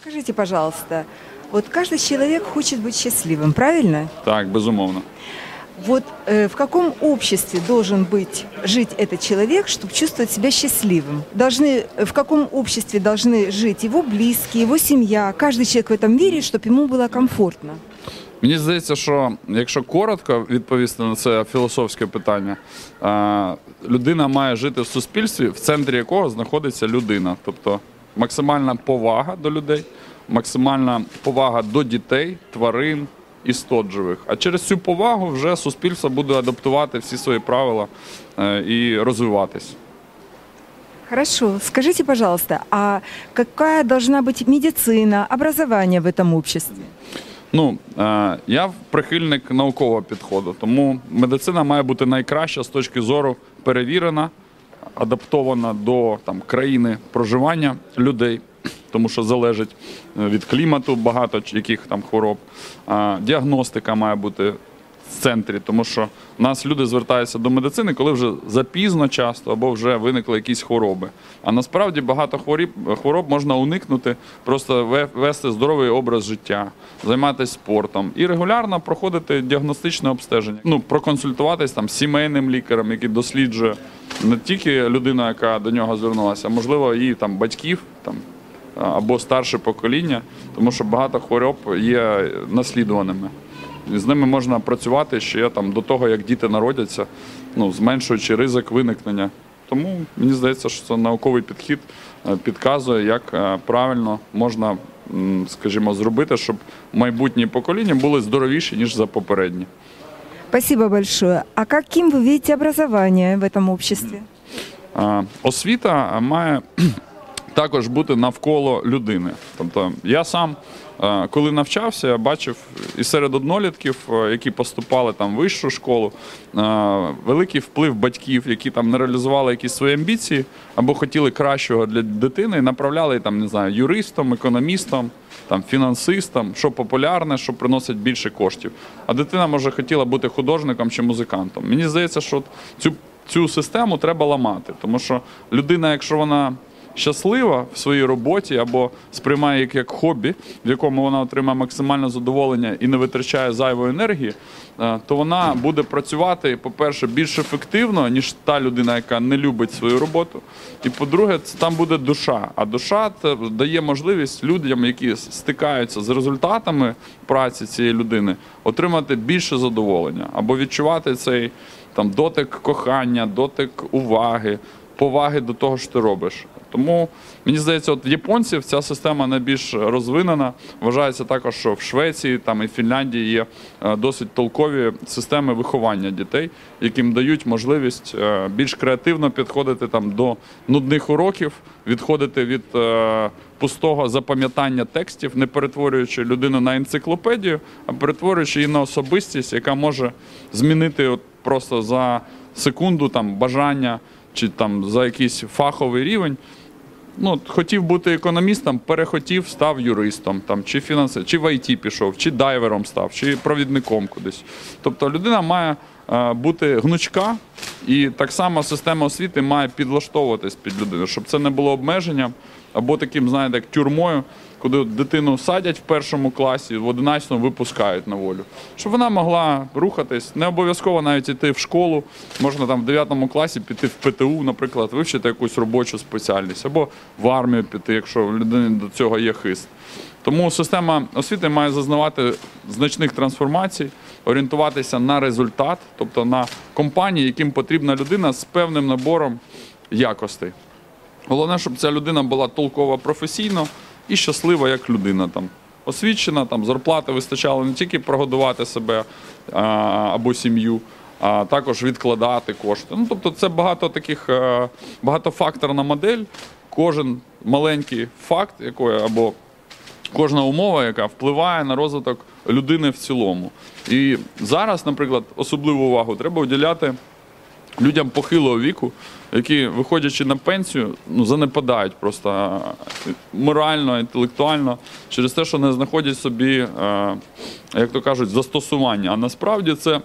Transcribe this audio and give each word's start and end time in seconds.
Скажите, 0.00 0.32
пожалуйста, 0.32 1.04
вот 1.52 1.68
каждый 1.68 1.98
человек 1.98 2.44
хочет 2.44 2.80
быть 2.80 2.94
счастливым, 2.94 3.52
правильно? 3.52 4.08
Так, 4.24 4.48
безумовно. 4.48 5.02
Вот 5.86 6.04
э, 6.26 6.48
в 6.48 6.56
каком 6.56 6.94
обществе 7.00 7.60
должен 7.66 8.04
быть 8.04 8.44
жить 8.64 8.90
этот 8.98 9.20
человек, 9.20 9.68
чтобы 9.68 9.92
чувствовать 9.92 10.30
себя 10.30 10.50
счастливым? 10.50 11.22
Должны, 11.34 11.86
э, 11.96 12.04
в 12.04 12.12
каком 12.12 12.48
обществе 12.52 13.00
должны 13.00 13.50
жить 13.50 13.84
его 13.84 14.02
близкие, 14.02 14.62
его 14.62 14.78
семья? 14.78 15.34
Каждый 15.36 15.64
человек 15.64 15.90
в 15.90 15.92
этом 15.92 16.16
мире, 16.16 16.40
чтобы 16.40 16.68
ему 16.68 16.86
было 16.86 17.08
комфортно. 17.08 17.76
Мені 18.42 18.58
здається, 18.58 18.96
що 18.96 19.32
якщо 19.48 19.82
коротко 19.82 20.46
відповісти 20.50 21.02
на 21.02 21.16
це 21.16 21.44
філософське 21.44 22.06
питання, 22.06 22.56
е, 23.02 23.56
людина 23.88 24.28
має 24.28 24.56
жити 24.56 24.80
в 24.80 24.86
суспільстві, 24.86 25.48
в 25.48 25.60
центрі 25.60 25.96
якого 25.96 26.30
знаходиться 26.30 26.86
людина. 26.86 27.36
Тобто 27.44 27.80
Максимальна 28.15 28.75
повага 28.75 29.35
до 29.35 29.51
людей, 29.51 29.85
максимальна 30.29 31.01
повага 31.23 31.61
до 31.61 31.83
дітей, 31.83 32.37
тварин, 32.51 33.07
істот 33.43 33.91
живих. 33.91 34.17
А 34.27 34.35
через 34.35 34.61
цю 34.61 34.77
повагу 34.77 35.27
вже 35.27 35.55
суспільство 35.55 36.09
буде 36.09 36.33
адаптувати 36.33 36.99
всі 36.99 37.17
свої 37.17 37.39
правила 37.39 37.87
е, 38.39 38.63
і 38.67 38.99
розвиватись. 38.99 39.75
Хорошо. 41.09 41.59
Скажите, 41.59 42.03
пожалуйста, 42.03 42.63
а 42.71 43.01
какая 43.33 43.83
должна 43.83 44.21
быть 44.21 44.47
медицина, 44.47 45.27
образование 45.29 45.99
в 45.99 46.05
этом 46.05 46.33
обществе? 46.33 46.83
Ну, 47.53 47.77
е, 47.99 48.37
я 48.47 48.71
прихильник 48.89 49.51
наукового 49.51 50.01
підходу, 50.01 50.55
тому 50.59 50.99
медицина 51.09 51.63
має 51.63 51.83
бути 51.83 52.05
найкраща 52.05 52.63
з 52.63 52.67
точки 52.67 53.01
зору 53.01 53.35
перевірена, 53.63 54.29
адаптована 54.95 55.73
до 55.73 56.17
там, 56.23 56.41
країни 56.47 56.97
проживання 57.11 57.75
людей, 57.97 58.41
тому 58.91 59.09
що 59.09 59.23
залежить 59.23 59.75
е, 60.19 60.27
від 60.27 60.45
клімату 60.45 60.95
багато 60.95 61.41
яких 61.53 61.79
там 61.81 62.01
хвороб. 62.01 62.37
Діагностика 63.21 63.95
має 63.95 64.15
бути 64.15 64.53
центрі, 65.11 65.59
тому 65.63 65.83
що 65.83 66.07
в 66.39 66.41
нас 66.41 66.65
люди 66.65 66.85
звертаються 66.85 67.39
до 67.39 67.49
медицини, 67.49 67.93
коли 67.93 68.11
вже 68.11 68.31
запізно 68.47 69.07
часто 69.07 69.51
або 69.51 69.71
вже 69.71 69.97
виникли 69.97 70.35
якісь 70.35 70.61
хвороби. 70.61 71.09
А 71.43 71.51
насправді 71.51 72.01
багато 72.01 72.37
хворіб, 72.37 72.69
хвороб 73.01 73.29
можна 73.29 73.55
уникнути, 73.55 74.15
просто 74.43 75.07
вести 75.13 75.51
здоровий 75.51 75.89
образ 75.89 76.23
життя, 76.23 76.71
займатися 77.03 77.53
спортом 77.53 78.11
і 78.15 78.25
регулярно 78.25 78.79
проходити 78.79 79.41
діагностичне 79.41 80.09
обстеження. 80.09 80.59
Ну, 80.63 80.79
проконсультуватись 80.79 81.71
там 81.71 81.89
сімейним 81.89 82.49
лікарем, 82.49 82.91
який 82.91 83.09
досліджує 83.09 83.75
не 84.23 84.37
тільки 84.37 84.89
людина, 84.89 85.27
яка 85.27 85.59
до 85.59 85.71
нього 85.71 85.97
звернулася, 85.97 86.47
а 86.47 86.51
можливо, 86.51 86.95
її 86.95 87.15
там 87.15 87.37
батьків 87.37 87.83
там. 88.01 88.15
Або 88.75 89.19
старше 89.19 89.57
покоління, 89.57 90.21
тому 90.55 90.71
що 90.71 90.83
багато 90.83 91.19
хвороб 91.19 91.55
є 91.77 92.31
наслідуваними. 92.51 93.29
З 93.93 94.05
ними 94.05 94.27
можна 94.27 94.59
працювати 94.59 95.19
ще 95.19 95.49
там 95.49 95.71
до 95.71 95.81
того, 95.81 96.09
як 96.09 96.25
діти 96.25 96.49
народяться, 96.49 97.05
ну, 97.55 97.71
зменшуючи 97.71 98.35
ризик 98.35 98.71
виникнення. 98.71 99.29
Тому 99.69 100.01
мені 100.17 100.33
здається, 100.33 100.69
що 100.69 100.87
це 100.87 100.97
науковий 100.97 101.41
підхід 101.41 101.79
е, 102.29 102.37
підказує, 102.43 103.05
як 103.05 103.21
е, 103.33 103.59
правильно 103.65 104.19
можна, 104.33 104.77
скажімо, 105.47 105.93
зробити, 105.93 106.37
щоб 106.37 106.55
майбутні 106.93 107.47
покоління 107.47 107.95
були 107.95 108.21
здоровіші, 108.21 108.75
ніж 108.75 108.95
за 108.95 109.05
попередні. 109.05 109.65
Спасибо 110.49 110.89
большое. 110.89 111.43
А 111.55 111.65
каким 111.65 112.11
вы 112.11 112.19
видите 112.19 112.53
образование 112.53 113.37
в 113.37 113.43
этом 113.43 113.69
обществе? 113.69 114.19
Е, 114.99 115.23
Освіта 115.43 116.19
має 116.19 116.61
також 117.53 117.87
бути 117.87 118.15
навколо 118.15 118.83
людини. 118.85 119.31
Тобто 119.57 119.91
я 120.03 120.23
сам, 120.23 120.55
е, 121.03 121.27
коли 121.27 121.51
навчався, 121.51 122.07
я 122.07 122.17
бачив 122.17 122.57
і 122.97 123.03
серед 123.03 123.35
однолітків, 123.35 123.97
е, 124.09 124.31
які 124.31 124.51
поступали 124.51 125.13
там 125.13 125.35
в 125.35 125.37
вищу 125.37 125.69
школу, 125.69 126.11
е, 126.57 126.61
великий 127.25 127.61
вплив 127.61 127.95
батьків, 127.95 128.43
які 128.47 128.71
там 128.71 128.89
не 128.89 128.97
реалізували 128.97 129.51
якісь 129.51 129.73
свої 129.73 129.93
амбіції 129.93 130.45
або 130.75 130.93
хотіли 130.93 131.31
кращого 131.31 131.85
для 131.85 132.01
дитини, 132.01 132.57
і 132.57 132.61
направляли 132.61 133.19
там, 133.19 133.39
не 133.39 133.47
знаю, 133.47 133.73
юристом, 133.75 134.33
економістом. 134.33 135.11
Там 135.47 135.63
фінансистом, 135.63 136.53
що 136.55 136.71
популярне, 136.71 137.37
що 137.37 137.53
приносить 137.53 137.97
більше 137.97 138.29
коштів. 138.29 138.71
А 139.05 139.13
дитина 139.13 139.47
може 139.47 139.71
хотіла 139.71 140.05
бути 140.05 140.27
художником 140.27 140.91
чи 140.91 141.01
музикантом. 141.01 141.69
Мені 141.69 141.87
здається, 141.87 142.21
що 142.21 142.43
цю 142.77 142.93
цю 143.27 143.47
систему 143.47 143.97
треба 143.97 144.25
ламати, 144.25 144.73
тому 144.81 144.99
що 144.99 145.21
людина, 145.51 145.91
якщо 145.91 146.17
вона 146.17 146.53
щаслива 146.95 147.65
в 147.73 147.77
своїй 147.77 148.05
роботі 148.05 148.57
або 148.57 148.91
сприймає 149.11 149.61
їх 149.61 149.75
як 149.75 149.91
хобі, 149.91 150.35
в 150.65 150.69
якому 150.69 151.01
вона 151.01 151.21
отримає 151.21 151.59
максимальне 151.59 152.09
задоволення 152.09 152.77
і 152.79 152.87
не 152.87 152.97
витрачає 152.97 153.53
зайвої 153.53 153.89
енергії, 153.89 154.33
е, 154.79 154.99
то 155.05 155.15
вона 155.15 155.53
буде 155.61 155.83
працювати, 155.83 156.57
по-перше, 156.57 157.07
більш 157.07 157.39
ефективно, 157.39 158.07
ніж 158.07 158.35
та 158.43 158.61
людина, 158.61 158.95
яка 158.95 159.19
не 159.19 159.37
любить 159.37 159.73
свою 159.73 159.99
роботу. 159.99 160.41
І 160.85 160.89
по-друге, 160.89 161.39
це 161.43 161.57
там 161.57 161.75
буде 161.75 161.97
душа. 161.97 162.51
А 162.55 162.65
душа 162.65 163.11
дає 163.51 163.81
можливість 163.81 164.43
людям, 164.43 164.85
які 164.85 165.15
стикаються 165.15 166.01
з 166.01 166.09
результатами 166.09 166.95
праці 167.25 167.65
цієї 167.65 167.93
людини, 167.93 168.35
отримати 168.63 169.15
більше 169.15 169.57
задоволення 169.57 170.27
або 170.33 170.57
відчувати 170.57 171.15
цей 171.15 171.51
там 171.93 172.09
дотик 172.09 172.49
кохання, 172.49 173.25
дотик 173.25 173.83
уваги, 173.91 174.59
поваги 174.95 175.41
до 175.41 175.53
того, 175.53 175.77
що 175.77 175.91
ти 175.91 175.99
робиш. 175.99 176.45
Тому 176.71 177.09
мені 177.45 177.57
здається, 177.57 177.91
от 177.91 178.05
в 178.05 178.07
японців 178.07 178.63
ця 178.63 178.81
система 178.81 179.27
найбільш 179.27 179.73
розвинена. 179.73 180.53
Вважається 180.81 181.23
також, 181.23 181.55
що 181.55 181.73
в 181.73 181.81
Швеції 181.81 182.37
там 182.37 182.63
і 182.63 182.67
Фінляндії 182.67 183.31
є 183.31 183.45
е, 183.81 183.95
досить 183.95 184.33
толкові 184.33 184.91
системи 185.05 185.53
виховання 185.53 186.11
дітей, 186.11 186.49
яким 186.81 187.13
дають 187.13 187.45
можливість 187.45 188.15
е, 188.19 188.47
більш 188.55 188.73
креативно 188.73 189.31
підходити 189.31 189.87
там 189.87 190.11
до 190.11 190.37
нудних 190.67 191.09
уроків, 191.09 191.51
відходити 191.87 192.45
від 192.45 192.61
е, 192.75 193.29
пустого 193.57 194.09
запам'ятання 194.09 194.85
текстів, 194.85 195.37
не 195.37 195.47
перетворюючи 195.47 196.23
людину 196.23 196.61
на 196.61 196.75
енциклопедію, 196.75 197.59
а 197.85 197.93
перетворюючи 197.93 198.59
її 198.59 198.73
на 198.73 198.81
особистість, 198.81 199.53
яка 199.53 199.75
може 199.75 200.11
змінити 200.53 201.07
от 201.07 201.19
просто 201.43 201.81
за 201.81 202.21
секунду 202.55 203.09
там 203.09 203.35
бажання 203.35 203.99
чи 204.33 204.49
там 204.49 204.85
за 204.85 205.05
якийсь 205.05 205.39
фаховий 205.39 206.03
рівень. 206.03 206.37
Ну, 207.17 207.41
хотів 207.47 207.83
бути 207.83 208.13
економістом, 208.13 208.79
перехотів, 208.79 209.47
став 209.47 209.81
юристом, 209.81 210.41
там, 210.41 210.63
чи 210.63 210.81
фінанс... 210.81 211.17
чи 211.25 211.37
в 211.37 211.53
ІТ 211.53 211.81
пішов, 211.81 212.17
чи 212.17 212.31
дайвером 212.31 212.85
став, 212.85 213.11
чи 213.13 213.37
провідником 213.37 214.07
кудись. 214.07 214.43
Тобто 214.81 215.09
людина 215.09 215.41
має 215.41 215.75
е, 216.13 216.33
бути 216.33 216.79
гнучка, 216.79 217.37
і 217.87 218.09
так 218.09 218.31
само 218.31 218.63
система 218.63 219.05
освіти 219.05 219.41
має 219.41 219.67
підлаштовуватись 219.67 220.55
під 220.55 220.81
людину, 220.81 221.07
щоб 221.07 221.23
це 221.23 221.39
не 221.39 221.49
було 221.49 221.71
обмеженням 221.71 222.33
або 222.73 222.97
таким, 222.97 223.29
знаєте, 223.29 223.57
як 223.57 223.65
тюрмою, 223.65 224.23
куди 224.61 224.83
дитину 224.83 225.37
садять 225.37 225.77
в 225.77 225.81
першому 225.81 226.31
класі, 226.31 226.77
в 226.77 226.89
11-му 226.89 227.39
випускають 227.39 228.07
на 228.07 228.15
волю. 228.15 228.39
Щоб 228.75 228.91
вона 228.91 229.09
могла 229.09 229.67
рухатись, 229.73 230.35
не 230.35 230.47
обов'язково 230.47 231.01
навіть 231.01 231.29
йти 231.29 231.51
в 231.51 231.57
школу, 231.57 232.03
можна 232.41 232.67
там 232.67 232.81
в 232.81 232.85
9 232.85 233.07
класі 233.33 233.59
піти 233.59 233.87
в 233.87 233.93
ПТУ, 233.93 234.43
наприклад, 234.43 234.89
вивчити 234.93 235.27
якусь 235.27 235.57
робочу 235.57 235.97
спеціальність, 235.97 236.65
або 236.65 236.87
в 237.19 237.29
армію 237.29 237.63
піти, 237.63 237.93
якщо 237.93 238.27
в 238.27 238.39
людини 238.39 238.69
до 238.69 238.89
цього 238.89 239.19
є 239.19 239.33
хист. 239.33 239.67
Тому 240.23 240.51
система 240.51 241.03
освіти 241.13 241.49
має 241.49 241.71
зазнавати 241.71 242.33
значних 242.69 243.11
трансформацій, 243.11 243.89
орієнтуватися 244.25 244.99
на 244.99 245.19
результат, 245.19 245.77
тобто 245.97 246.25
на 246.25 246.45
компанії, 246.73 247.25
яким 247.25 247.51
потрібна 247.51 247.95
людина 247.95 248.33
з 248.33 248.43
певним 248.43 248.87
набором 248.87 249.39
якостей. 249.91 250.51
Головне, 251.27 251.57
щоб 251.57 251.77
ця 251.77 251.91
людина 251.91 252.23
була 252.23 252.47
толкова 252.47 252.97
професійно 252.97 253.67
і 254.09 254.15
щаслива 254.15 254.69
як 254.69 254.89
людина. 254.89 255.27
Там. 255.27 255.49
Освічена, 255.85 256.45
там, 256.45 256.65
зарплати 256.65 257.11
вистачало 257.11 257.65
не 257.65 257.73
тільки 257.73 257.99
прогодувати 257.99 258.65
себе 258.65 259.03
а, 259.51 259.61
або 260.13 260.33
сім'ю, 260.33 260.81
а 261.19 261.45
також 261.45 261.83
відкладати 261.83 262.53
кошти. 262.53 262.95
Ну, 262.97 263.05
тобто 263.09 263.31
це 263.31 263.49
багато 263.49 263.89
таких, 263.89 264.29
е, 264.29 264.69
багатофакторна 265.03 265.83
модель. 265.83 266.23
Кожен 266.69 267.21
маленький 267.45 268.07
факт, 268.27 268.55
якої 268.59 269.01
або 269.01 269.33
кожна 270.13 270.43
умова, 270.43 270.85
яка 270.85 271.05
впливає 271.05 271.63
на 271.63 271.75
розвиток 271.75 272.25
людини 272.49 272.89
в 272.89 272.97
цілому. 272.97 273.51
І 273.89 274.17
зараз, 274.39 274.85
наприклад, 274.85 275.23
особливу 275.35 275.83
увагу 275.83 276.15
треба 276.15 276.41
уділяти 276.41 276.93
людям 277.81 278.09
похилого 278.09 278.59
віку, 278.59 278.91
які, 279.33 279.67
виходячи 279.67 280.25
на 280.25 280.35
пенсію, 280.35 280.95
ну, 281.09 281.25
занепадають 281.25 281.93
просто 281.93 282.61
морально, 283.33 283.99
інтелектуально 283.99 284.77
через 285.09 285.33
те, 285.33 285.45
що 285.45 285.57
не 285.57 285.73
знаходять 285.73 286.19
собі, 286.19 286.67
е, 286.81 287.15
як 287.75 287.91
то 287.91 288.01
кажуть, 288.01 288.29
застосування. 288.29 289.11
А 289.11 289.17
насправді 289.17 289.73
це 289.73 290.01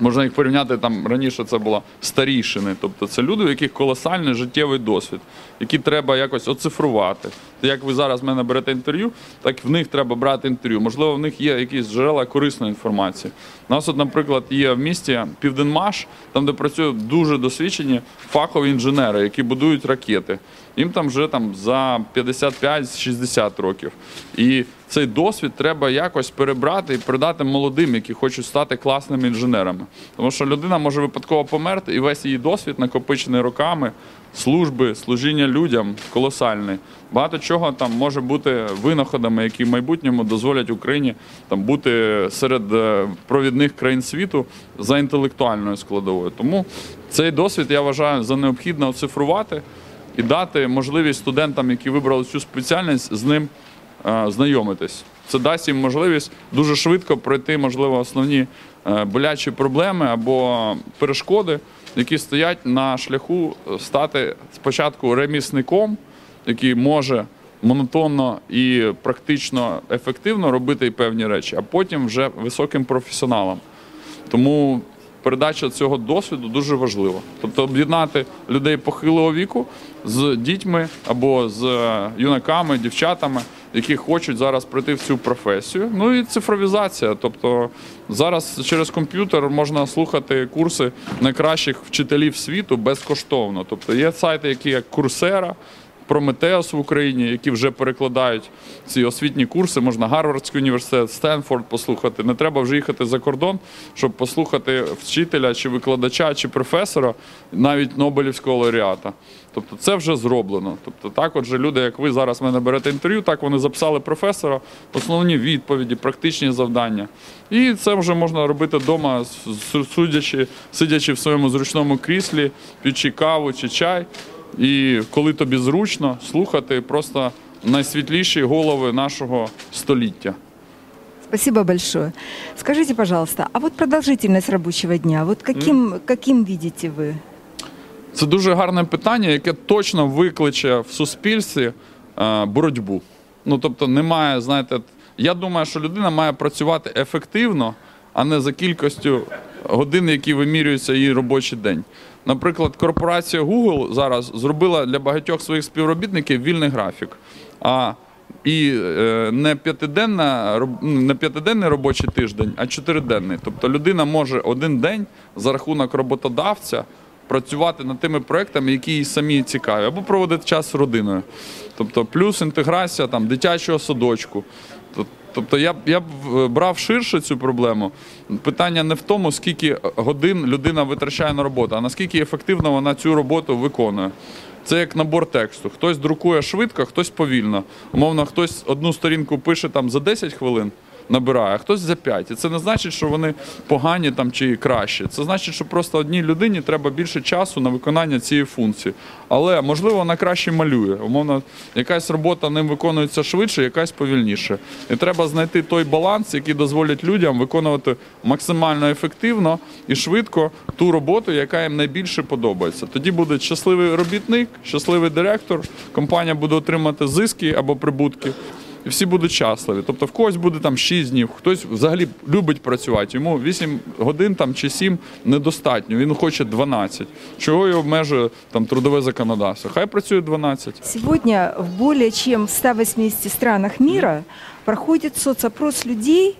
Можна 0.00 0.24
їх 0.24 0.32
порівняти 0.32 0.78
там 0.78 1.06
раніше. 1.06 1.44
Це 1.44 1.58
було 1.58 1.82
старішини, 2.00 2.76
тобто 2.80 3.06
це 3.06 3.22
люди, 3.22 3.44
у 3.44 3.48
яких 3.48 3.72
колосальний 3.72 4.34
життєвий 4.34 4.78
досвід, 4.78 5.20
які 5.60 5.78
треба 5.78 6.16
якось 6.16 6.48
оцифрувати. 6.48 7.28
Як 7.62 7.82
ви 7.82 7.94
зараз 7.94 8.22
в 8.22 8.24
мене 8.24 8.42
берете 8.42 8.72
інтерв'ю, 8.72 9.12
так 9.42 9.64
в 9.64 9.70
них 9.70 9.86
треба 9.86 10.16
брати 10.16 10.48
інтерв'ю. 10.48 10.80
Можливо, 10.80 11.14
в 11.14 11.18
них 11.18 11.40
є 11.40 11.60
якісь 11.60 11.90
джерела 11.90 12.26
корисної 12.26 12.70
інформації. 12.70 13.32
У 13.68 13.74
нас, 13.74 13.88
от, 13.88 13.96
наприклад, 13.96 14.44
є 14.50 14.72
в 14.72 14.78
місті 14.78 15.20
Південмаш, 15.40 16.06
там 16.32 16.46
де 16.46 16.52
працюють 16.52 17.06
дуже 17.08 17.38
досвідчені 17.38 18.00
фахові 18.18 18.70
інженери, 18.70 19.20
які 19.20 19.42
будують 19.42 19.86
ракети. 19.86 20.38
Їм 20.76 20.90
там 20.90 21.06
вже 21.08 21.28
там 21.28 21.54
за 21.54 22.00
55-60 22.14 23.62
років. 23.62 23.92
І 24.36 24.64
цей 24.88 25.06
досвід 25.06 25.52
треба 25.56 25.90
якось 25.90 26.30
перебрати 26.30 26.94
і 26.94 26.98
передати 26.98 27.44
молодим, 27.44 27.94
які 27.94 28.12
хочуть 28.12 28.46
стати 28.46 28.76
класними 28.76 29.28
інженерами. 29.28 29.86
Тому 30.16 30.30
що 30.30 30.46
людина 30.46 30.78
може 30.78 31.00
випадково 31.00 31.44
померти, 31.44 31.94
і 31.94 32.00
весь 32.00 32.24
її 32.24 32.38
досвід, 32.38 32.78
накопичений 32.78 33.40
роками 33.40 33.92
служби, 34.38 34.94
служіння 34.94 35.46
людям, 35.46 35.94
колосальний. 36.10 36.76
Багато 37.12 37.38
чого 37.38 37.72
там 37.72 37.92
може 37.92 38.20
бути 38.20 38.66
винаходами, 38.82 39.44
які 39.44 39.64
в 39.64 39.68
майбутньому 39.68 40.24
дозволять 40.24 40.70
Україні 40.70 41.14
там 41.48 41.62
бути 41.62 42.26
серед 42.30 42.72
е, 42.72 43.08
провідних 43.26 43.76
країн 43.76 44.02
світу 44.02 44.46
за 44.78 44.98
інтелектуальною 44.98 45.76
складовою. 45.76 46.32
Тому 46.36 46.64
цей 47.10 47.30
досвід 47.30 47.66
я 47.70 47.80
вважаю 47.80 48.22
за 48.22 48.36
необхідно 48.36 48.88
оцифрувати 48.88 49.62
і 50.16 50.22
дати 50.22 50.68
можливість 50.68 51.18
студентам, 51.18 51.70
які 51.70 51.90
вибрали 51.90 52.24
цю 52.24 52.40
спеціальність, 52.40 53.14
з 53.14 53.24
ним 53.24 53.48
знайомитись. 54.04 55.04
Це 55.28 55.38
дасть 55.38 55.68
їм 55.68 55.80
можливість 55.80 56.32
дуже 56.52 56.76
швидко 56.76 57.16
пройти, 57.16 57.58
можливо, 57.58 57.98
основні 57.98 58.46
е, 58.86 59.04
болячі 59.04 59.50
проблеми 59.50 60.06
або 60.06 60.76
перешкоди, 60.98 61.60
які 61.96 62.18
стоять 62.18 62.58
на 62.64 62.98
шляху 62.98 63.56
е, 63.74 63.78
стати 63.78 64.36
спочатку 64.54 65.14
ремісником, 65.14 65.96
який 66.46 66.74
може 66.74 67.24
монотонно 67.62 68.38
і 68.50 68.84
практично 69.02 69.80
ефективно 69.90 70.50
робити 70.50 70.90
певні 70.90 71.26
речі, 71.26 71.56
а 71.56 71.62
потім 71.62 72.06
вже 72.06 72.30
високим 72.36 72.84
професіоналом. 72.84 73.60
Тому 74.28 74.80
передача 75.22 75.70
цього 75.70 75.96
досвіду 75.96 76.48
дуже 76.48 76.74
важлива. 76.74 77.20
Тобто 77.40 77.62
об'єднати 77.64 78.26
людей 78.50 78.76
похилого 78.76 79.32
віку 79.34 79.66
з 80.04 80.36
дітьми 80.36 80.88
або 81.06 81.48
з 81.48 81.64
е, 81.64 82.10
юнаками, 82.18 82.78
дівчатами, 82.78 83.40
які 83.74 83.96
хочуть 83.96 84.36
зараз 84.36 84.64
прийти 84.64 84.94
в 84.94 85.00
цю 85.00 85.18
професію. 85.18 85.90
Ну 85.94 86.14
і 86.14 86.24
цифровізація. 86.24 87.14
Тобто 87.14 87.70
зараз 88.08 88.60
через 88.64 88.90
комп'ютер 88.90 89.50
можна 89.50 89.86
слухати 89.86 90.46
курси 90.46 90.92
найкращих 91.20 91.76
вчителів 91.86 92.36
світу 92.36 92.76
безкоштовно. 92.76 93.66
Тобто 93.70 93.94
є 93.94 94.12
сайти, 94.12 94.48
які 94.48 94.70
як 94.70 94.90
Курсера. 94.90 95.54
Прометеос 96.08 96.72
в 96.72 96.78
Україні, 96.78 97.30
які 97.30 97.50
вже 97.50 97.70
перекладають 97.70 98.50
ці 98.86 99.04
освітні 99.04 99.46
курси. 99.46 99.80
Можна 99.80 100.08
Гарвардський 100.08 100.60
університет, 100.60 101.12
Стенфорд 101.12 101.68
послухати. 101.68 102.22
Не 102.22 102.34
треба 102.34 102.62
вже 102.62 102.76
їхати 102.76 103.06
за 103.06 103.18
кордон, 103.18 103.58
щоб 103.94 104.12
послухати 104.12 104.82
вчителя 104.82 105.54
чи 105.54 105.68
викладача, 105.68 106.34
чи 106.34 106.48
професора, 106.48 107.14
навіть 107.52 107.98
Нобелівського 107.98 108.56
лауреата. 108.56 109.12
Тобто 109.54 109.76
це 109.76 109.96
вже 109.96 110.16
зроблено. 110.16 110.76
Тобто, 110.84 111.10
так, 111.10 111.36
отже, 111.36 111.58
люди, 111.58 111.80
як 111.80 111.98
ви 111.98 112.12
зараз 112.12 112.40
в 112.40 112.44
мене 112.44 112.60
берете 112.60 112.90
інтерв'ю, 112.90 113.22
так 113.22 113.42
вони 113.42 113.58
записали 113.58 114.00
професора, 114.00 114.60
основні 114.94 115.38
відповіді, 115.38 115.94
практичні 115.94 116.52
завдання. 116.52 117.08
І 117.50 117.74
це 117.74 117.94
вже 117.94 118.14
можна 118.14 118.46
робити 118.46 118.76
вдома, 118.76 119.24
судячи, 119.94 120.46
сидячи 120.72 121.12
в 121.12 121.18
своєму 121.18 121.48
зручному 121.50 121.98
кріслі, 121.98 122.50
п'ючи 122.82 123.10
каву 123.10 123.52
чи 123.52 123.68
чай. 123.68 124.06
І 124.58 125.00
коли 125.10 125.32
тобі 125.32 125.56
зручно 125.56 126.18
слухати 126.30 126.80
просто 126.80 127.32
найсвітліші 127.64 128.42
голови 128.42 128.92
нашого 128.92 129.48
століття. 129.72 130.34
Спасибо 131.28 131.64
большое. 131.64 132.12
Скажите, 132.56 132.94
пожалуйста, 132.94 133.48
а 133.52 133.58
вот 133.58 133.74
продолжительность 133.74 134.48
рабочего 134.48 134.96
дня, 134.96 135.24
вот 135.24 135.42
каким, 135.42 136.00
каким 136.06 136.44
видите 136.44 136.90
вы? 136.90 137.14
Це 138.12 138.26
дуже 138.26 138.54
гарне 138.54 138.84
питання, 138.84 139.28
яке 139.28 139.52
точно 139.52 140.06
викличе 140.06 140.78
в 140.78 140.90
суспільстві 140.90 141.72
е, 142.18 142.44
боротьбу. 142.44 143.02
Ну 143.44 143.58
тобто, 143.58 143.88
немає, 143.88 144.40
знаєте, 144.40 144.80
я 145.18 145.34
думаю, 145.34 145.66
що 145.66 145.80
людина 145.80 146.10
має 146.10 146.32
працювати 146.32 146.92
ефективно, 146.96 147.74
а 148.12 148.24
не 148.24 148.40
за 148.40 148.52
кількістю 148.52 149.22
годин, 149.64 150.08
які 150.08 150.34
вимірюються 150.34 150.94
її 150.94 151.12
робочий 151.12 151.58
день. 151.58 151.84
Наприклад, 152.28 152.76
корпорація 152.76 153.42
Google 153.42 153.92
зараз 153.92 154.32
зробила 154.34 154.86
для 154.86 154.98
багатьох 154.98 155.40
своїх 155.40 155.64
співробітників 155.64 156.42
вільний 156.42 156.68
графік. 156.68 157.08
А 157.60 157.92
і 158.44 158.72
е, 158.82 159.30
не 159.32 159.56
п'ятиденна 159.56 160.58
ну, 160.82 161.00
не 161.00 161.14
п'ятиденний 161.14 161.68
робочий 161.68 162.10
тиждень, 162.14 162.52
а 162.56 162.66
чотириденний. 162.66 163.38
Тобто 163.44 163.68
людина 163.68 164.04
може 164.04 164.40
один 164.40 164.78
день 164.78 165.06
за 165.36 165.52
рахунок 165.52 165.94
роботодавця 165.94 166.84
працювати 167.28 167.84
над 167.84 168.00
тими 168.00 168.20
проектами, 168.20 168.72
які 168.72 168.92
їй 168.92 169.04
самі 169.04 169.42
цікаві, 169.42 169.84
або 169.84 170.02
проводити 170.02 170.44
час 170.44 170.70
з 170.70 170.74
родиною. 170.74 171.22
Тобто, 171.76 172.04
плюс 172.04 172.40
інтеграція 172.40 173.08
там 173.08 173.26
дитячого 173.26 173.78
садочку. 173.78 174.44
Тобто 175.32 175.58
я 175.58 175.72
б 175.72 175.76
я 175.86 176.00
б 176.00 176.04
е, 176.36 176.48
брав 176.48 176.78
ширше 176.78 177.20
цю 177.20 177.38
проблему. 177.38 177.92
Питання 178.42 178.82
не 178.82 178.94
в 178.94 179.02
тому, 179.02 179.32
скільки 179.32 179.78
годин 179.96 180.46
людина 180.46 180.82
витрачає 180.82 181.32
на 181.34 181.42
роботу, 181.42 181.76
а 181.76 181.80
наскільки 181.80 182.18
ефективно 182.18 182.70
вона 182.70 182.94
цю 182.94 183.14
роботу 183.14 183.56
виконує. 183.56 184.10
Це 184.64 184.78
як 184.78 184.96
набор 184.96 185.26
тексту. 185.26 185.70
Хтось 185.70 185.98
друкує 185.98 186.42
швидко, 186.42 186.84
хтось 186.84 187.10
повільно. 187.10 187.64
Умовно, 187.92 188.26
хтось 188.26 188.64
одну 188.66 188.92
сторінку 188.92 189.38
пише 189.38 189.68
там 189.68 189.90
за 189.90 190.00
10 190.00 190.34
хвилин, 190.34 190.72
набирає, 191.08 191.54
а 191.54 191.58
хтось 191.58 191.80
за 191.80 191.94
5. 191.96 192.30
І 192.30 192.34
це 192.34 192.50
не 192.50 192.58
значить, 192.58 192.92
що 192.92 193.08
вони 193.08 193.34
погані 193.66 194.10
там 194.10 194.32
чи 194.32 194.56
кращі. 194.56 195.06
Це 195.10 195.24
значить, 195.24 195.54
що 195.54 195.64
просто 195.64 195.98
одній 195.98 196.22
людині 196.22 196.60
треба 196.60 196.90
більше 196.90 197.20
часу 197.20 197.60
на 197.60 197.70
виконання 197.70 198.20
цієї 198.20 198.44
функції. 198.44 198.94
Але 199.28 199.62
можливо 199.62 199.96
вона 199.96 200.16
краще 200.16 200.52
малює. 200.52 200.94
Умовно, 200.94 201.42
якась 201.74 202.10
робота 202.10 202.50
ним 202.50 202.68
виконується 202.68 203.22
швидше, 203.22 203.62
якась 203.62 203.92
повільніше. 203.92 204.58
І 204.90 204.96
треба 204.96 205.28
знайти 205.28 205.62
той 205.62 205.84
баланс, 205.84 206.34
який 206.34 206.54
дозволить 206.54 207.04
людям 207.04 207.38
виконувати 207.38 207.96
максимально 208.24 208.88
ефективно 208.88 209.58
і 209.88 209.96
швидко 209.96 210.50
ту 210.76 210.92
роботу, 210.92 211.32
яка 211.32 211.62
їм 211.62 211.76
найбільше 211.76 212.22
подобається. 212.22 212.86
Тоді 212.86 213.10
буде 213.10 213.38
щасливий 213.38 213.94
робітник, 213.94 214.48
щасливий 214.64 215.10
директор, 215.10 215.60
компанія 215.92 216.34
буде 216.34 216.54
отримати 216.54 217.08
зиски 217.08 217.54
або 217.54 217.76
прибутки. 217.76 218.30
І 218.88 218.90
всі 218.90 219.06
будуть 219.06 219.32
щасливі. 219.32 219.82
Тобто 219.86 220.06
в 220.06 220.10
когось 220.10 220.36
буде 220.36 220.58
там 220.58 220.76
6 220.76 221.10
днів, 221.10 221.30
хтось 221.36 221.64
взагалі 221.64 222.08
любить 222.28 222.62
працювати. 222.62 223.10
Йому 223.18 223.38
8 223.38 223.80
годин 223.98 224.34
там 224.34 224.54
чи 224.54 224.70
7 224.70 224.98
недостатньо. 225.24 225.96
Він 225.96 226.14
хоче 226.14 226.44
12. 226.44 227.06
Чого 227.38 227.68
його 227.68 227.80
обмежує 227.80 228.30
там 228.50 228.66
трудове 228.66 229.02
законодавство? 229.02 229.70
Хай 229.74 229.86
працює 229.86 230.20
12. 230.20 230.86
Сегодня 230.86 231.54
в 231.58 231.78
более 231.78 232.10
чем 232.10 232.48
180 232.48 233.32
странах 233.32 233.80
мира 233.80 234.22
проходит 234.67 235.17
соцопрос 235.17 235.85
людей 235.85 236.37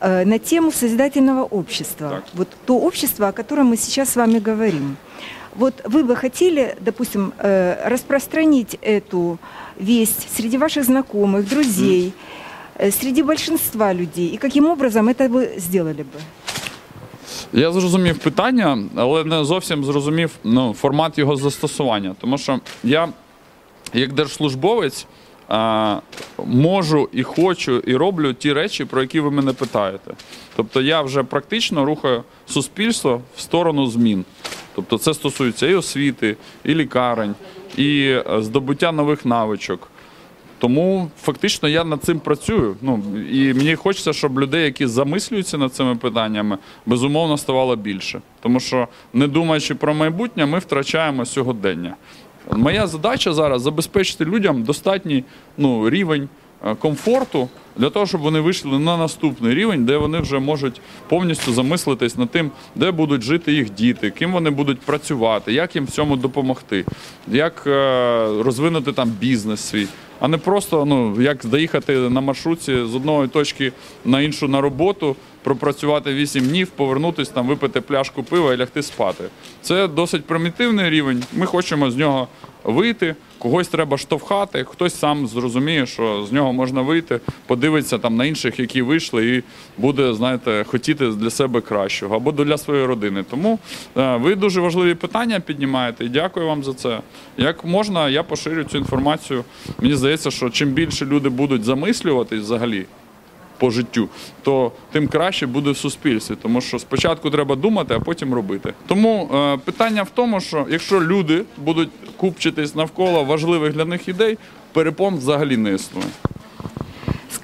э, 0.00 0.24
на 0.24 0.38
тему 0.38 0.72
созидательного 0.72 1.44
общества. 1.44 2.08
Так. 2.10 2.24
Вот 2.34 2.48
то 2.66 2.78
общество, 2.78 3.28
о 3.28 3.32
котором 3.32 3.66
мы 3.66 3.76
сейчас 3.76 4.10
с 4.10 4.16
вами 4.16 4.38
говорим. 4.38 4.96
Вот 5.54 5.82
вы 5.84 6.04
бы 6.04 6.16
хотели, 6.16 6.76
допустим, 6.80 7.32
э, 7.38 7.88
распространить 7.88 8.78
эту 8.82 9.38
весть 9.76 10.28
среди 10.36 10.58
ваших 10.58 10.84
знакомых, 10.84 11.48
друзей, 11.48 12.12
э, 12.76 12.90
среди 12.90 13.22
большинства 13.22 13.92
людей, 13.92 14.28
и 14.28 14.36
каким 14.36 14.66
образом 14.66 15.08
это 15.08 15.28
вы 15.28 15.58
сделали 15.58 16.02
бы? 16.02 16.20
Я 17.52 17.72
зрозумів 17.72 18.18
питання, 18.18 18.78
але 18.96 19.24
не 19.24 19.44
зовсім 19.44 19.84
зрозумів 19.84 20.30
ну, 20.44 20.74
формат 20.74 21.18
його 21.18 21.36
застосування. 21.36 22.14
Тому 22.20 22.38
що 22.38 22.60
я, 22.84 23.08
як 23.94 24.12
держслужбовець, 24.12 25.06
а, 25.06 25.06
можу 26.45 27.09
і 27.11 27.23
хочу, 27.23 27.77
і 27.77 27.95
роблю 27.95 28.33
ті 28.33 28.53
речі, 28.53 28.85
про 28.85 29.01
які 29.01 29.19
ви 29.19 29.31
мене 29.31 29.53
питаєте. 29.53 30.11
Тобто 30.55 30.81
я 30.81 31.01
вже 31.01 31.23
практично 31.23 31.85
рухаю 31.85 32.23
суспільство 32.45 33.21
в 33.35 33.41
сторону 33.41 33.87
змін. 33.87 34.25
Тобто 34.75 34.97
це 34.97 35.13
стосується 35.13 35.67
і 35.67 35.75
освіти, 35.75 36.37
і 36.63 36.75
лікарень, 36.75 37.35
і 37.77 38.01
е, 38.01 38.23
здобуття 38.41 38.91
нових 38.91 39.25
навичок. 39.25 39.87
Тому 40.59 41.11
фактично 41.21 41.69
я 41.69 41.83
над 41.83 42.03
цим 42.03 42.19
працюю. 42.19 42.75
Ну 42.81 43.03
і 43.31 43.53
мені 43.53 43.75
хочеться, 43.75 44.13
щоб 44.13 44.39
людей, 44.39 44.65
які 44.65 44.87
замислюються 44.87 45.57
над 45.57 45.73
цими 45.73 45.95
питаннями, 45.95 46.57
безумовно 46.85 47.37
ставало 47.37 47.75
більше. 47.75 48.21
Тому 48.39 48.59
що, 48.59 48.87
не 49.13 49.27
думаючи 49.27 49.75
про 49.75 49.93
майбутнє, 49.93 50.45
ми 50.45 50.59
втрачаємо 50.59 51.25
сьогодення. 51.25 51.95
Моя 52.51 52.87
задача 52.87 53.33
зараз 53.33 53.61
забезпечити 53.61 54.25
людям 54.25 54.63
достатній 54.63 55.23
ну, 55.57 55.89
рівень 55.89 56.29
е, 56.65 56.75
комфорту 56.75 57.49
для 57.77 57.89
того, 57.89 58.05
щоб 58.05 58.21
вони 58.21 58.39
вийшли 58.39 58.79
на 58.79 58.97
наступний 58.97 59.55
рівень, 59.55 59.85
де 59.85 59.97
вони 59.97 60.19
вже 60.19 60.39
можуть 60.39 60.81
повністю 61.09 61.53
замислитись 61.53 62.17
над 62.17 62.29
тим, 62.29 62.51
де 62.75 62.91
будуть 62.91 63.21
жити 63.21 63.53
їх 63.53 63.73
діти, 63.73 64.09
ким 64.09 64.31
вони 64.31 64.49
будуть 64.49 64.79
працювати, 64.79 65.53
як 65.53 65.75
їм 65.75 65.85
в 65.85 65.91
цьому 65.91 66.15
допомогти, 66.15 66.85
як 67.27 67.63
е, 67.67 67.71
розвинути 68.43 68.93
там 68.93 69.09
бізнес 69.09 69.59
свій. 69.59 69.87
А 70.19 70.27
не 70.27 70.37
просто 70.37 70.85
ну 70.85 71.21
як 71.21 71.45
доїхати 71.45 71.95
на 71.95 72.21
маршрутці 72.21 72.85
з 72.85 72.95
одної 72.95 73.27
точки 73.27 73.71
на 74.05 74.21
іншу 74.21 74.47
на 74.47 74.61
роботу, 74.61 75.15
пропрацювати 75.43 76.13
8 76.13 76.45
днів, 76.45 76.67
повернутися 76.67 77.31
там, 77.31 77.47
випити 77.47 77.81
пляшку 77.81 78.23
пива 78.23 78.53
і 78.53 78.57
лягти 78.57 78.83
спати. 78.83 79.23
Це 79.61 79.87
досить 79.87 80.25
примітивний 80.25 80.89
рівень. 80.89 81.23
Ми 81.33 81.45
хочемо 81.45 81.91
з 81.91 81.95
нього 81.95 82.27
вийти. 82.63 83.15
Когось 83.45 83.67
треба 83.67 83.97
штовхати, 83.97 84.63
хтось 84.63 84.99
сам 84.99 85.27
зрозуміє, 85.27 85.85
що 85.85 86.25
з 86.29 86.31
нього 86.31 86.53
можна 86.53 86.81
вийти, 86.81 87.19
подивиться 87.47 87.97
там 87.97 88.15
на 88.15 88.25
інших, 88.25 88.59
які 88.59 88.81
вийшли, 88.81 89.35
і 89.35 89.43
буде, 89.77 90.13
знаєте, 90.13 90.65
хотіти 90.67 91.07
для 91.07 91.29
себе 91.29 91.61
кращого 91.61 92.15
або 92.15 92.31
для 92.31 92.57
своєї 92.57 92.85
родини. 92.85 93.25
Тому 93.29 93.59
е, 93.97 94.17
ви 94.17 94.35
дуже 94.35 94.61
важливі 94.61 94.95
питання 94.95 95.39
піднімаєте 95.39 96.05
і 96.05 96.09
дякую 96.09 96.47
вам 96.47 96.63
за 96.63 96.73
це. 96.73 96.99
Як 97.37 97.65
можна, 97.65 98.09
я 98.09 98.23
поширю 98.23 98.63
цю 98.63 98.77
інформацію. 98.77 99.43
Мені 99.81 99.95
здається, 99.95 100.31
що 100.31 100.49
чим 100.49 100.69
більше 100.69 101.05
люди 101.05 101.29
будуть 101.29 101.63
замислюватись 101.63 102.41
взагалі 102.41 102.85
по 103.57 103.71
життю, 103.71 104.09
то 104.43 104.71
тим 104.91 105.07
краще 105.07 105.47
буде 105.47 105.71
в 105.71 105.77
суспільстві. 105.77 106.35
Тому 106.41 106.61
що 106.61 106.79
спочатку 106.79 107.29
треба 107.29 107.55
думати, 107.55 107.93
а 107.97 107.99
потім 107.99 108.33
робити. 108.33 108.73
Тому 108.87 109.29
е, 109.33 109.57
питання 109.57 110.03
в 110.03 110.09
тому, 110.09 110.41
що 110.41 110.65
якщо 110.69 111.01
люди 111.01 111.43
будуть 111.57 111.89
купчитись 112.17 112.75
навколо 112.75 113.23
важливих 113.23 113.73
для 113.73 113.85
них 113.85 114.07
ідей, 114.07 114.37
перепон 114.73 115.15
взагалі 115.15 115.57
не 115.57 115.73
існує. 115.73 116.07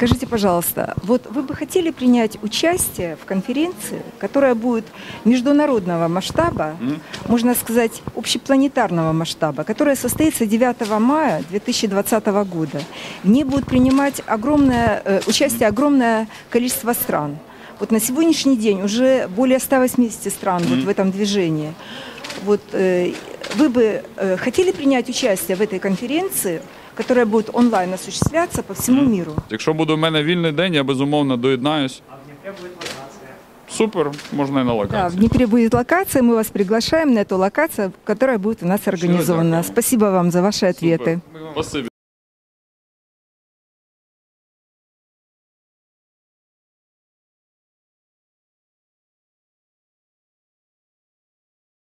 Скажите, 0.02 0.26
пожалуйста, 0.26 0.96
вот 1.04 1.28
вы 1.30 1.44
бы 1.44 1.54
хотели 1.54 1.92
принять 1.92 2.42
участие 2.42 3.16
в 3.18 3.26
конференции, 3.26 4.02
которая 4.18 4.56
будет 4.56 4.86
международного 5.26 6.08
масштаба, 6.08 6.76
можно 7.28 7.54
сказать, 7.54 8.02
общепланетарного 8.16 9.12
масштаба, 9.12 9.64
которая 9.64 9.96
состоится 9.96 10.48
9 10.48 10.90
мая 11.00 11.44
2020 11.52 12.26
года. 12.50 12.82
В 13.24 13.30
ней 13.30 13.44
будет 13.44 13.68
принимать 13.68 14.24
огромное, 14.26 15.04
э, 15.06 15.22
участие 15.28 15.68
огромное 15.68 16.28
количество 16.50 16.94
стран. 16.94 17.38
Вот 17.80 17.92
на 17.92 18.00
сегодняшний 18.00 18.58
день 18.58 18.82
уже 18.82 19.28
более 19.28 19.60
180 19.60 20.34
стран 20.34 20.64
вот 20.64 20.80
в 20.80 20.90
этом 20.90 21.12
движении. 21.12 21.76
Вот 22.44 22.62
э, 22.72 23.14
вы 23.54 23.70
бы 23.70 24.04
э, 24.16 24.38
хотели 24.38 24.72
принять 24.72 25.10
участие 25.10 25.56
в 25.56 25.62
этой 25.62 25.78
конференции, 25.78 26.60
которая 27.01 27.27
будет 27.27 27.51
онлайн 27.53 27.95
осуществляться 27.95 28.63
по 28.63 28.75
всему 28.75 29.03
миру? 29.03 29.33
Якщо 29.51 29.75
буде 29.75 29.95
в 29.95 29.99
мене 29.99 30.23
вільний 30.23 30.53
день, 30.53 30.75
я 30.75 30.85
безумовно 30.85 31.37
доєднаюсь. 31.37 32.03
Супер, 33.71 34.11
можна 34.33 34.61
і 34.61 34.65
на 34.65 34.71
Да, 34.71 34.75
в 34.75 34.77
локації. 34.79 35.21
Днепре 35.21 35.47
будет 35.47 35.75
локация, 35.75 36.23
мы 36.23 36.35
вас 36.35 36.49
приглашаем 36.49 37.15
на 37.15 37.21
эту 37.21 37.37
локацию, 37.37 37.93
которая 38.05 38.39
будет 38.39 38.63
у 38.63 38.67
нас 38.67 38.89
организована. 38.89 39.57
дякую. 39.57 39.65
Спасибо 39.65 40.05
вам 40.11 40.31
за 40.31 40.43
ваши 40.43 40.67
ответы. 40.67 41.21
Супер. 41.33 41.53
Спасибі. 41.53 41.89